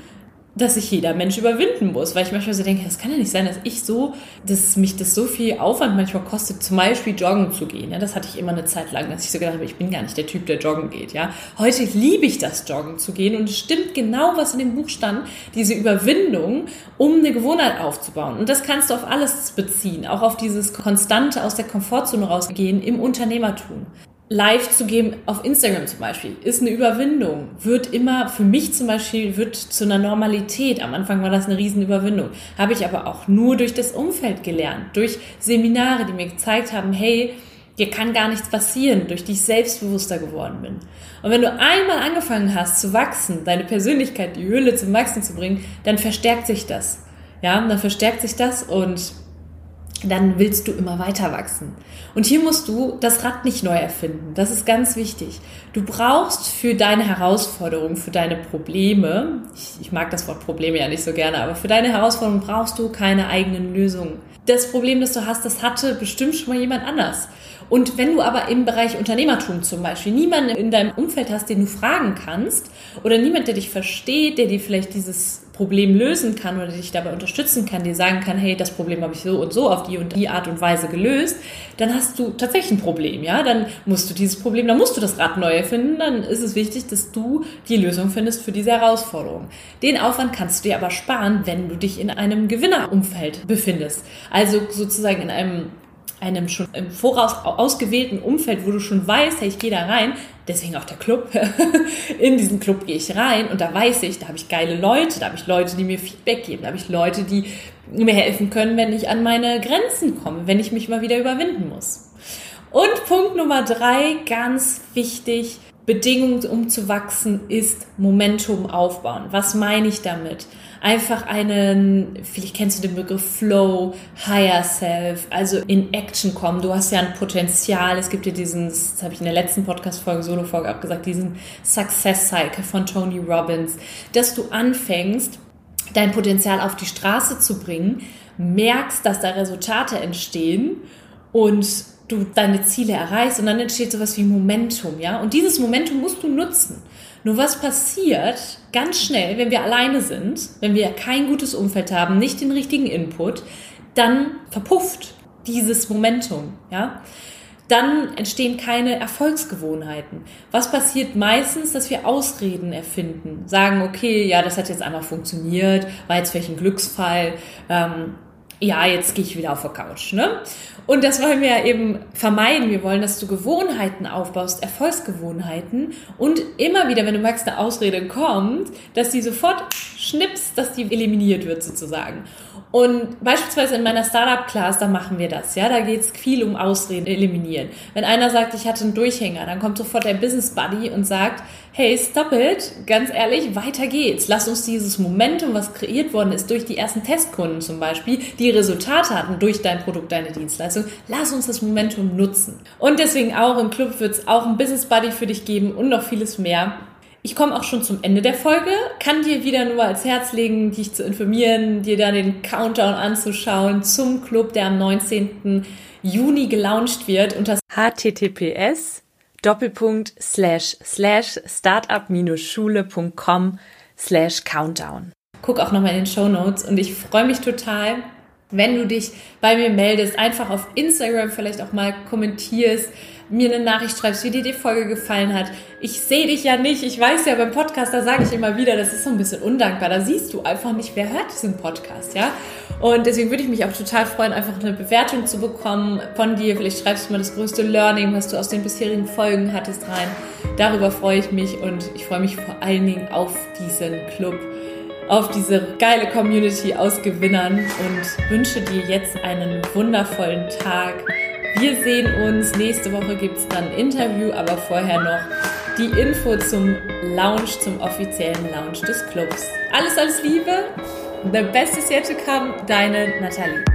dass 0.56 0.76
sich 0.76 0.92
jeder 0.92 1.14
Mensch 1.14 1.38
überwinden 1.38 1.94
muss, 1.94 2.14
weil 2.14 2.26
ich 2.26 2.32
manchmal 2.32 2.54
so 2.54 2.64
denke, 2.64 2.84
das 2.86 3.00
kann 3.00 3.12
ja 3.12 3.18
nicht 3.18 3.32
sein, 3.32 3.46
dass 3.46 3.58
ich 3.64 3.84
so, 3.84 4.14
dass 4.46 4.78
mich 4.78 4.96
das 4.96 5.16
so 5.16 5.26
viel 5.26 5.58
Aufwand 5.58 5.96
manchmal 5.96 6.24
kostet, 6.24 6.62
zum 6.62 6.78
Beispiel 6.78 7.16
joggen 7.16 7.52
zu 7.52 7.66
gehen. 7.66 7.92
Ja, 7.92 8.00
das 8.00 8.16
hatte 8.16 8.28
ich 8.32 8.38
immer 8.38 8.52
eine 8.52 8.66
Zeit 8.66 8.92
lang, 8.92 9.10
dass 9.10 9.26
ich 9.26 9.32
so 9.32 9.40
gedacht 9.40 9.56
habe, 9.56 9.66
ich 9.66 9.76
bin 9.76 9.90
gar 9.90 10.04
nicht 10.04 10.16
der 10.16 10.28
Typ, 10.28 10.46
der 10.46 10.60
joggen 10.60 10.90
geht. 10.90 11.14
Ja, 11.14 11.34
heute 11.58 11.84
liebe 11.84 12.26
ich 12.26 12.38
das 12.38 12.68
Joggen 12.68 13.00
zu 13.00 13.14
gehen 13.14 13.36
und 13.36 13.50
es 13.50 13.58
stimmt 13.58 13.96
genau, 13.96 14.34
was 14.36 14.54
in 14.54 14.60
dem 14.60 14.76
Buch 14.76 14.90
stand, 14.90 15.28
diese 15.56 15.74
Überwindung, 15.74 16.66
um 16.98 17.20
eine 17.20 17.34
Gewohnheit 17.34 17.80
aufzubauen. 17.82 18.38
Und 18.38 18.48
das 18.48 18.64
kannst 18.64 18.90
du 18.90 18.94
auf 18.94 19.08
alles 19.08 19.52
beziehen, 19.52 20.06
auch 20.06 20.22
auf 20.22 20.38
dieses 20.38 20.74
konstante 20.74 21.44
aus 21.44 21.56
der 21.56 21.66
Komfortzone 21.66 22.26
rausgehen 22.26 22.82
im 22.84 23.00
Unternehmertum 23.00 23.88
live 24.30 24.70
zu 24.70 24.86
geben 24.86 25.16
auf 25.26 25.44
Instagram 25.46 25.86
zum 25.86 26.00
Beispiel 26.00 26.36
ist 26.44 26.62
eine 26.62 26.72
Überwindung. 26.72 27.50
Wird 27.60 27.94
immer, 27.94 28.30
für 28.30 28.44
mich 28.44 28.74
zum 28.74 28.88
Beispiel, 28.88 29.38
wird 29.38 29.56
zu 29.56 29.84
einer 29.84 29.98
Normalität. 29.98 30.82
Am 30.82 30.94
Anfang 30.94 31.22
war 31.22 31.30
das 31.30 31.46
eine 31.46 31.58
Riesenüberwindung. 31.58 32.30
Habe 32.58 32.74
ich 32.74 32.86
aber 32.86 33.08
auch 33.08 33.28
nur 33.28 33.58
durch 33.58 33.74
das 33.74 33.92
Umfeld 33.92 34.44
gelernt. 34.44 34.96
Durch 34.96 35.20
Seminare, 35.40 36.06
die 36.06 36.14
mir 36.14 36.28
gezeigt 36.28 36.74
haben, 36.74 36.94
hey, 36.94 37.34
dir 37.78 37.90
kann 37.90 38.14
gar 38.14 38.30
nichts 38.30 38.50
passieren, 38.50 39.08
durch 39.08 39.24
die 39.24 39.34
ich 39.34 39.42
selbstbewusster 39.42 40.20
geworden 40.20 40.62
bin. 40.62 40.80
Und 41.22 41.30
wenn 41.30 41.42
du 41.42 41.52
einmal 41.52 42.00
angefangen 42.00 42.56
hast 42.56 42.80
zu 42.82 42.94
wachsen, 42.94 43.44
deine 43.46 43.66
Persönlichkeit, 43.66 44.36
die 44.36 44.48
Hülle 44.48 44.76
zum 44.76 44.94
Wachsen 44.94 45.22
zu 45.24 45.34
bringen, 45.34 45.64
dann 45.84 45.98
verstärkt 45.98 46.48
sich 46.48 46.66
das. 46.66 47.00
Ja, 47.42 47.60
dann 47.68 47.78
verstärkt 47.78 48.22
sich 48.22 48.36
das 48.36 48.64
und 48.64 49.14
dann 50.10 50.40
willst 50.40 50.68
du 50.68 50.72
immer 50.72 51.00
weiter 51.00 51.32
wachsen. 51.32 51.74
Und 52.16 52.26
hier 52.26 52.42
musst 52.42 52.68
du 52.68 52.98
das 53.00 53.24
Rad 53.24 53.46
nicht 53.46 53.64
neu 53.64 53.76
erfinden. 53.76 54.34
Das 54.36 54.52
ist 54.52 54.66
ganz 54.66 54.96
wichtig. 54.96 55.40
Du 55.74 55.84
brauchst 55.84 56.48
für 56.48 56.76
deine 56.76 57.04
Herausforderungen, 57.04 57.96
für 57.96 58.12
deine 58.12 58.36
Probleme, 58.36 59.44
ich, 59.56 59.82
ich 59.82 59.92
mag 59.92 60.12
das 60.12 60.28
Wort 60.28 60.42
Probleme 60.42 60.80
ja 60.80 60.88
nicht 60.88 61.04
so 61.04 61.14
gerne, 61.14 61.38
aber 61.38 61.56
für 61.56 61.68
deine 61.68 61.92
Herausforderungen 61.92 62.46
brauchst 62.46 62.78
du 62.78 62.90
keine 62.90 63.28
eigenen 63.28 63.74
Lösungen. 63.74 64.20
Das 64.46 64.72
Problem, 64.72 65.00
das 65.00 65.14
du 65.14 65.26
hast, 65.26 65.46
das 65.46 65.64
hatte 65.64 65.96
bestimmt 65.96 66.36
schon 66.36 66.54
mal 66.54 66.60
jemand 66.60 66.84
anders. 66.84 67.30
Und 67.70 67.98
wenn 67.98 68.14
du 68.14 68.22
aber 68.22 68.50
im 68.50 68.66
Bereich 68.66 68.98
Unternehmertum 68.98 69.64
zum 69.64 69.82
Beispiel 69.82 70.12
niemanden 70.12 70.50
in 70.50 70.70
deinem 70.70 70.92
Umfeld 70.92 71.32
hast, 71.32 71.50
den 71.50 71.62
du 71.62 71.66
fragen 71.66 72.14
kannst, 72.14 72.70
oder 73.04 73.18
niemand, 73.18 73.48
der 73.48 73.56
dich 73.56 73.70
versteht, 73.70 74.38
der 74.38 74.48
dir 74.48 74.60
vielleicht 74.60 74.94
dieses 74.94 75.43
Problem 75.54 75.96
lösen 75.96 76.34
kann 76.36 76.58
oder 76.58 76.72
dich 76.72 76.92
dabei 76.92 77.14
unterstützen 77.14 77.68
kann, 77.68 77.84
dir 77.84 77.94
sagen 77.94 78.22
kann, 78.22 78.40
hey, 78.40 78.58
das 78.58 78.72
Problem 78.72 79.04
habe 79.04 79.14
ich 79.14 79.20
so 79.20 79.40
und 79.40 79.54
so 79.54 79.70
auf 79.70 79.84
die 79.84 80.00
und 80.00 80.16
die 80.16 80.28
Art 80.28 80.48
und 80.48 80.60
Weise 80.60 80.88
gelöst, 80.88 81.38
dann 81.78 81.94
hast 81.94 82.18
du 82.18 82.32
tatsächlich 82.32 82.72
ein 82.72 82.84
Problem, 82.84 83.24
ja? 83.24 83.44
Dann 83.44 83.68
musst 83.86 84.10
du 84.10 84.16
dieses 84.16 84.40
Problem, 84.40 84.68
dann 84.68 84.80
musst 84.80 84.98
du 84.98 85.02
das 85.02 85.20
Rad 85.20 85.38
neu 85.38 85.52
erfinden, 85.52 86.00
dann 86.00 86.24
ist 86.24 86.42
es 86.42 86.56
wichtig, 86.56 86.88
dass 86.88 87.12
du 87.12 87.46
die 87.70 87.78
Lösung 87.78 88.10
findest 88.10 88.42
für 88.42 88.52
diese 88.52 88.72
Herausforderung. 88.72 89.48
Den 89.84 90.00
Aufwand 90.00 90.34
kannst 90.34 90.66
du 90.66 90.70
dir 90.70 90.78
aber 90.78 90.90
sparen, 90.90 91.42
wenn 91.46 91.70
du 91.70 91.76
dich 91.76 92.00
in 92.00 92.10
einem 92.10 92.48
Gewinnerumfeld 92.48 93.46
befindest. 93.46 94.04
Also 94.32 94.60
sozusagen 94.72 95.22
in 95.22 95.30
einem 95.30 95.68
einem 96.20 96.48
schon 96.48 96.68
im 96.74 96.90
Voraus 96.90 97.34
ausgewählten 97.44 98.20
Umfeld, 98.20 98.66
wo 98.66 98.72
du 98.72 98.80
schon 98.80 99.06
weißt, 99.06 99.42
hey, 99.42 99.50
ich 99.50 99.60
gehe 99.60 99.72
da 99.72 99.86
rein, 99.86 100.14
deswegen 100.48 100.76
auch 100.76 100.84
der 100.84 100.98
Club, 100.98 101.30
in 102.20 102.38
diesen 102.38 102.60
Club 102.60 102.86
gehe 102.86 102.96
ich 102.96 103.16
rein 103.16 103.48
und 103.48 103.62
da 103.62 103.74
weiß 103.74 104.04
ich, 104.04 104.20
da 104.20 104.28
habe 104.28 104.38
ich 104.38 104.50
geile 104.50 104.76
Leute, 104.76 105.20
da 105.20 105.28
habe 105.28 105.36
ich 105.36 105.48
Leute, 105.48 105.76
die 105.76 105.84
mir 105.84 106.00
Feedback 106.00 106.46
geben, 106.46 106.64
da 106.64 106.68
habe 106.70 106.78
ich 106.78 106.90
Leute, 106.90 107.24
die 107.24 107.46
mir 107.92 108.14
helfen 108.14 108.50
können, 108.50 108.78
wenn 108.78 108.94
ich 108.94 109.10
an 109.10 109.24
meine 109.24 109.60
Grenzen 109.62 110.22
komme, 110.24 110.48
wenn 110.48 110.60
ich 110.60 110.72
mich 110.72 110.90
mal 110.90 111.02
wieder 111.02 111.18
überwinden 111.18 111.70
muss. 111.70 112.12
Und 112.72 113.06
Punkt 113.08 113.36
Nummer 113.36 113.64
drei, 113.64 114.16
ganz 114.28 114.82
wichtig, 114.94 115.60
Bedingung, 115.86 116.44
um 116.46 116.70
zu 116.70 116.88
wachsen, 116.88 117.42
ist 117.50 117.88
Momentum 117.98 118.70
aufbauen. 118.70 119.26
Was 119.32 119.54
meine 119.54 119.90
ich 119.90 120.02
damit? 120.02 120.48
Einfach 120.80 121.26
einen, 121.26 122.20
vielleicht 122.24 122.56
kennst 122.56 122.78
du 122.78 122.88
den 122.88 122.96
Begriff 122.96 123.38
Flow, 123.38 123.94
Higher 124.26 124.64
Self, 124.64 125.28
also 125.30 125.58
in 125.68 125.94
Action 125.94 126.34
kommen. 126.34 126.62
Du 126.62 126.74
hast 126.74 126.92
ja 126.92 127.00
ein 127.00 127.14
Potenzial. 127.14 127.98
Es 127.98 128.10
gibt 128.10 128.26
ja 128.26 128.32
diesen, 128.32 128.70
das 128.70 129.04
habe 129.04 129.14
ich 129.14 129.20
in 129.20 129.26
der 129.26 129.34
letzten 129.34 129.66
Podcast-Folge, 129.66 130.24
Solo-Folge 130.24 130.70
abgesagt, 130.70 131.06
diesen 131.06 131.36
Success 131.64 132.30
Cycle 132.30 132.64
von 132.64 132.86
Tony 132.86 133.20
Robbins, 133.20 133.76
dass 134.14 134.36
du 134.36 134.46
anfängst, 134.52 135.38
dein 135.94 136.12
Potenzial 136.12 136.62
auf 136.62 136.78
die 136.78 136.86
Straße 136.86 137.40
zu 137.40 137.60
bringen, 137.60 138.04
merkst, 138.38 139.06
dass 139.06 139.20
da 139.20 139.32
Resultate 139.32 140.00
entstehen 140.00 140.78
und 141.34 141.93
du 142.08 142.26
deine 142.36 142.64
Ziele 142.64 142.94
erreichst 142.94 143.40
und 143.40 143.46
dann 143.46 143.60
entsteht 143.60 143.92
sowas 143.92 144.18
wie 144.18 144.24
Momentum, 144.24 145.00
ja? 145.00 145.22
Und 145.22 145.34
dieses 145.34 145.60
Momentum 145.60 146.02
musst 146.02 146.22
du 146.24 146.28
nutzen. 146.28 146.82
Nur 147.24 147.38
was 147.38 147.60
passiert 147.62 148.60
ganz 148.74 149.02
schnell, 149.02 149.38
wenn 149.38 149.50
wir 149.50 149.64
alleine 149.64 150.02
sind, 150.02 150.50
wenn 150.60 150.76
wir 150.76 150.90
kein 150.90 151.28
gutes 151.28 151.56
Umfeld 151.56 151.92
haben, 151.92 152.18
nicht 152.18 152.42
den 152.42 152.52
richtigen 152.52 152.86
Input, 152.86 153.44
dann 153.96 154.32
verpufft 154.50 155.14
dieses 155.48 155.90
Momentum, 155.90 156.54
ja? 156.72 157.02
Dann 157.70 158.18
entstehen 158.18 158.58
keine 158.58 159.00
Erfolgsgewohnheiten. 159.00 160.26
Was 160.52 160.70
passiert 160.70 161.16
meistens, 161.16 161.72
dass 161.72 161.90
wir 161.90 162.06
Ausreden 162.06 162.74
erfinden, 162.74 163.44
sagen, 163.48 163.82
okay, 163.82 164.28
ja, 164.28 164.42
das 164.42 164.58
hat 164.58 164.68
jetzt 164.68 164.82
einmal 164.82 165.02
funktioniert, 165.02 165.88
war 166.08 166.18
jetzt 166.18 166.32
vielleicht 166.32 166.50
ein 166.50 166.58
Glücksfall, 166.58 167.34
ähm, 167.70 168.16
ja, 168.64 168.86
jetzt 168.86 169.16
gehe 169.16 169.24
ich 169.26 169.38
wieder 169.38 169.52
auf 169.52 169.62
der 169.62 169.72
Couch. 169.72 170.14
Ne? 170.14 170.40
Und 170.88 171.04
das 171.04 171.22
wollen 171.22 171.42
wir 171.42 171.50
ja 171.50 171.66
eben 171.66 172.00
vermeiden. 172.14 172.70
Wir 172.70 172.84
wollen, 172.84 173.02
dass 173.02 173.20
du 173.20 173.28
Gewohnheiten 173.28 174.08
aufbaust, 174.08 174.64
Erfolgsgewohnheiten 174.64 175.94
und 176.18 176.42
immer 176.58 176.88
wieder, 176.88 177.06
wenn 177.06 177.14
du 177.14 177.20
merkst, 177.20 177.48
eine 177.48 177.58
Ausrede 177.58 178.08
kommt, 178.08 178.72
dass 178.94 179.10
die 179.10 179.22
sofort 179.22 179.64
schnippst, 179.74 180.58
dass 180.58 180.74
die 180.74 180.84
eliminiert 180.84 181.46
wird 181.46 181.64
sozusagen. 181.64 182.24
Und 182.72 183.24
beispielsweise 183.24 183.76
in 183.76 183.84
meiner 183.84 184.04
Startup-Class, 184.04 184.80
da 184.80 184.88
machen 184.88 185.20
wir 185.20 185.30
das. 185.30 185.56
Ja, 185.56 185.70
da 185.70 185.82
geht 185.82 186.02
es 186.02 186.10
viel 186.10 186.44
um 186.44 186.56
Ausreden 186.56 187.06
eliminieren. 187.06 187.70
Wenn 187.94 188.04
einer 188.04 188.32
sagt, 188.32 188.56
ich 188.56 188.68
hatte 188.68 188.84
einen 188.84 188.96
Durchhänger, 188.96 189.46
dann 189.46 189.60
kommt 189.60 189.78
sofort 189.78 190.06
der 190.06 190.16
Business 190.16 190.56
Buddy 190.56 190.90
und 190.90 191.06
sagt, 191.06 191.44
hey, 191.72 191.98
stop 191.98 192.32
it, 192.32 192.72
ganz 192.88 193.12
ehrlich, 193.12 193.56
weiter 193.56 193.88
geht's. 193.88 194.28
Lass 194.28 194.48
uns 194.48 194.66
dieses 194.66 195.00
Momentum, 195.00 195.54
was 195.54 195.74
kreiert 195.74 196.14
worden 196.14 196.32
ist 196.32 196.50
durch 196.50 196.66
die 196.66 196.78
ersten 196.78 197.04
Testkunden 197.04 197.62
zum 197.62 197.80
Beispiel, 197.80 198.20
die 198.38 198.52
Resultate 198.52 199.14
hatten 199.16 199.40
durch 199.40 199.62
dein 199.62 199.84
Produkt, 199.84 200.12
deine 200.12 200.32
Dienstleistung, 200.32 200.86
lass 201.08 201.32
uns 201.32 201.48
das 201.48 201.62
Momentum 201.62 202.16
nutzen. 202.16 202.60
Und 202.80 203.00
deswegen 203.00 203.36
auch 203.36 203.58
im 203.58 203.72
Club 203.72 204.00
wird 204.00 204.14
es 204.14 204.28
auch 204.28 204.46
einen 204.46 204.58
Business 204.58 204.86
Buddy 204.86 205.12
für 205.12 205.28
dich 205.28 205.46
geben 205.46 205.74
und 205.74 205.90
noch 205.90 206.04
vieles 206.04 206.38
mehr 206.38 206.78
Ich 207.26 207.38
komme 207.38 207.56
auch 207.56 207.64
schon 207.64 207.84
zum 207.84 208.00
Ende 208.02 208.22
der 208.22 208.34
Folge, 208.34 208.72
kann 209.00 209.24
dir 209.24 209.46
wieder 209.46 209.64
nur 209.64 209.82
als 209.82 210.04
Herz 210.04 210.34
legen, 210.34 210.72
dich 210.72 210.94
zu 210.94 211.06
informieren, 211.06 211.82
dir 211.82 211.98
dann 211.98 212.16
den 212.16 212.42
Countdown 212.42 212.96
anzuschauen 212.96 213.82
zum 213.82 214.26
Club, 214.26 214.52
der 214.52 214.66
am 214.66 214.78
19. 214.78 215.66
Juni 216.02 216.48
gelauncht 216.48 217.08
wird 217.08 217.38
unter 217.38 217.58
https 217.74 219.04
Doppelpunkt 219.42 220.14
slash 220.22 220.76
slash 220.84 221.40
startup-schule.com 221.46 223.58
slash 223.98 224.44
countdown. 224.44 225.14
Guck 225.42 225.62
auch 225.62 225.72
nochmal 225.72 225.92
in 225.92 226.00
den 226.00 226.08
Show 226.08 226.28
Notes 226.28 226.68
und 226.68 226.78
ich 226.78 226.94
freue 226.94 227.26
mich 227.26 227.40
total, 227.40 228.04
wenn 228.52 228.76
du 228.76 228.86
dich 228.86 229.12
bei 229.40 229.56
mir 229.56 229.70
meldest, 229.70 230.20
einfach 230.20 230.50
auf 230.50 230.68
Instagram 230.76 231.32
vielleicht 231.32 231.62
auch 231.62 231.72
mal 231.72 231.96
kommentierst, 232.10 232.90
mir 233.30 233.54
eine 233.54 233.64
Nachricht 233.64 233.98
schreibst, 233.98 234.24
wie 234.24 234.30
dir 234.30 234.44
die 234.44 234.54
Folge 234.54 234.88
gefallen 234.88 235.34
hat. 235.34 235.48
Ich 235.80 236.02
sehe 236.02 236.28
dich 236.28 236.44
ja 236.44 236.58
nicht. 236.58 236.84
Ich 236.84 237.00
weiß 237.00 237.26
ja 237.26 237.36
beim 237.36 237.52
Podcast, 237.52 237.94
da 237.94 238.04
sage 238.04 238.24
ich 238.24 238.34
immer 238.34 238.58
wieder, 238.58 238.76
das 238.76 238.94
ist 238.94 239.04
so 239.04 239.10
ein 239.10 239.18
bisschen 239.18 239.42
undankbar. 239.42 239.90
Da 239.90 240.02
siehst 240.02 240.34
du 240.34 240.42
einfach 240.42 240.74
nicht, 240.74 240.96
wer 240.96 241.10
hört 241.10 241.32
diesen 241.32 241.58
Podcast, 241.58 242.16
ja? 242.16 242.32
Und 242.80 243.06
deswegen 243.06 243.30
würde 243.30 243.44
ich 243.44 243.50
mich 243.50 243.64
auch 243.66 243.72
total 243.72 244.06
freuen, 244.06 244.34
einfach 244.34 244.60
eine 244.60 244.74
Bewertung 244.74 245.26
zu 245.26 245.40
bekommen 245.40 246.02
von 246.16 246.36
dir. 246.36 246.56
Vielleicht 246.56 246.84
schreibst 246.84 247.08
du 247.08 247.14
mal 247.14 247.20
das 247.20 247.34
größte 247.36 247.62
Learning, 247.62 248.14
was 248.14 248.28
du 248.28 248.38
aus 248.38 248.50
den 248.50 248.64
bisherigen 248.64 249.08
Folgen 249.08 249.54
hattest, 249.54 249.84
rein. 249.84 250.08
Darüber 250.58 250.92
freue 250.92 251.20
ich 251.20 251.32
mich 251.32 251.58
und 251.60 251.90
ich 251.96 252.06
freue 252.06 252.20
mich 252.20 252.36
vor 252.36 252.56
allen 252.62 252.86
Dingen 252.86 253.08
auf 253.12 253.36
diesen 253.60 254.06
Club 254.16 254.40
auf 255.10 255.32
diese 255.32 255.76
geile 255.80 256.10
Community 256.10 256.74
aus 256.74 257.02
Gewinnern 257.02 257.60
und 257.60 258.30
wünsche 258.30 258.62
dir 258.62 258.82
jetzt 258.88 259.16
einen 259.24 259.62
wundervollen 259.74 260.50
Tag. 260.60 261.04
Wir 261.60 261.76
sehen 261.84 262.14
uns. 262.24 262.56
Nächste 262.58 262.92
Woche 262.92 263.16
gibt 263.16 263.38
es 263.38 263.48
dann 263.48 263.66
ein 263.66 263.78
Interview, 263.78 264.32
aber 264.32 264.58
vorher 264.58 265.02
noch 265.02 265.20
die 265.78 266.00
Info 266.00 266.38
zum 266.38 266.76
Launch, 267.16 267.60
zum 267.60 267.80
offiziellen 267.82 268.52
Launch 268.52 268.82
des 268.82 269.06
Clubs. 269.08 269.48
Alles, 269.72 269.98
alles 269.98 270.22
Liebe. 270.24 270.66
The 271.32 271.42
best 271.54 271.78
is 271.78 271.90
yet 271.90 272.06
to 272.06 272.14
come. 272.26 272.54
Deine 272.68 273.20
Nathalie. 273.22 273.73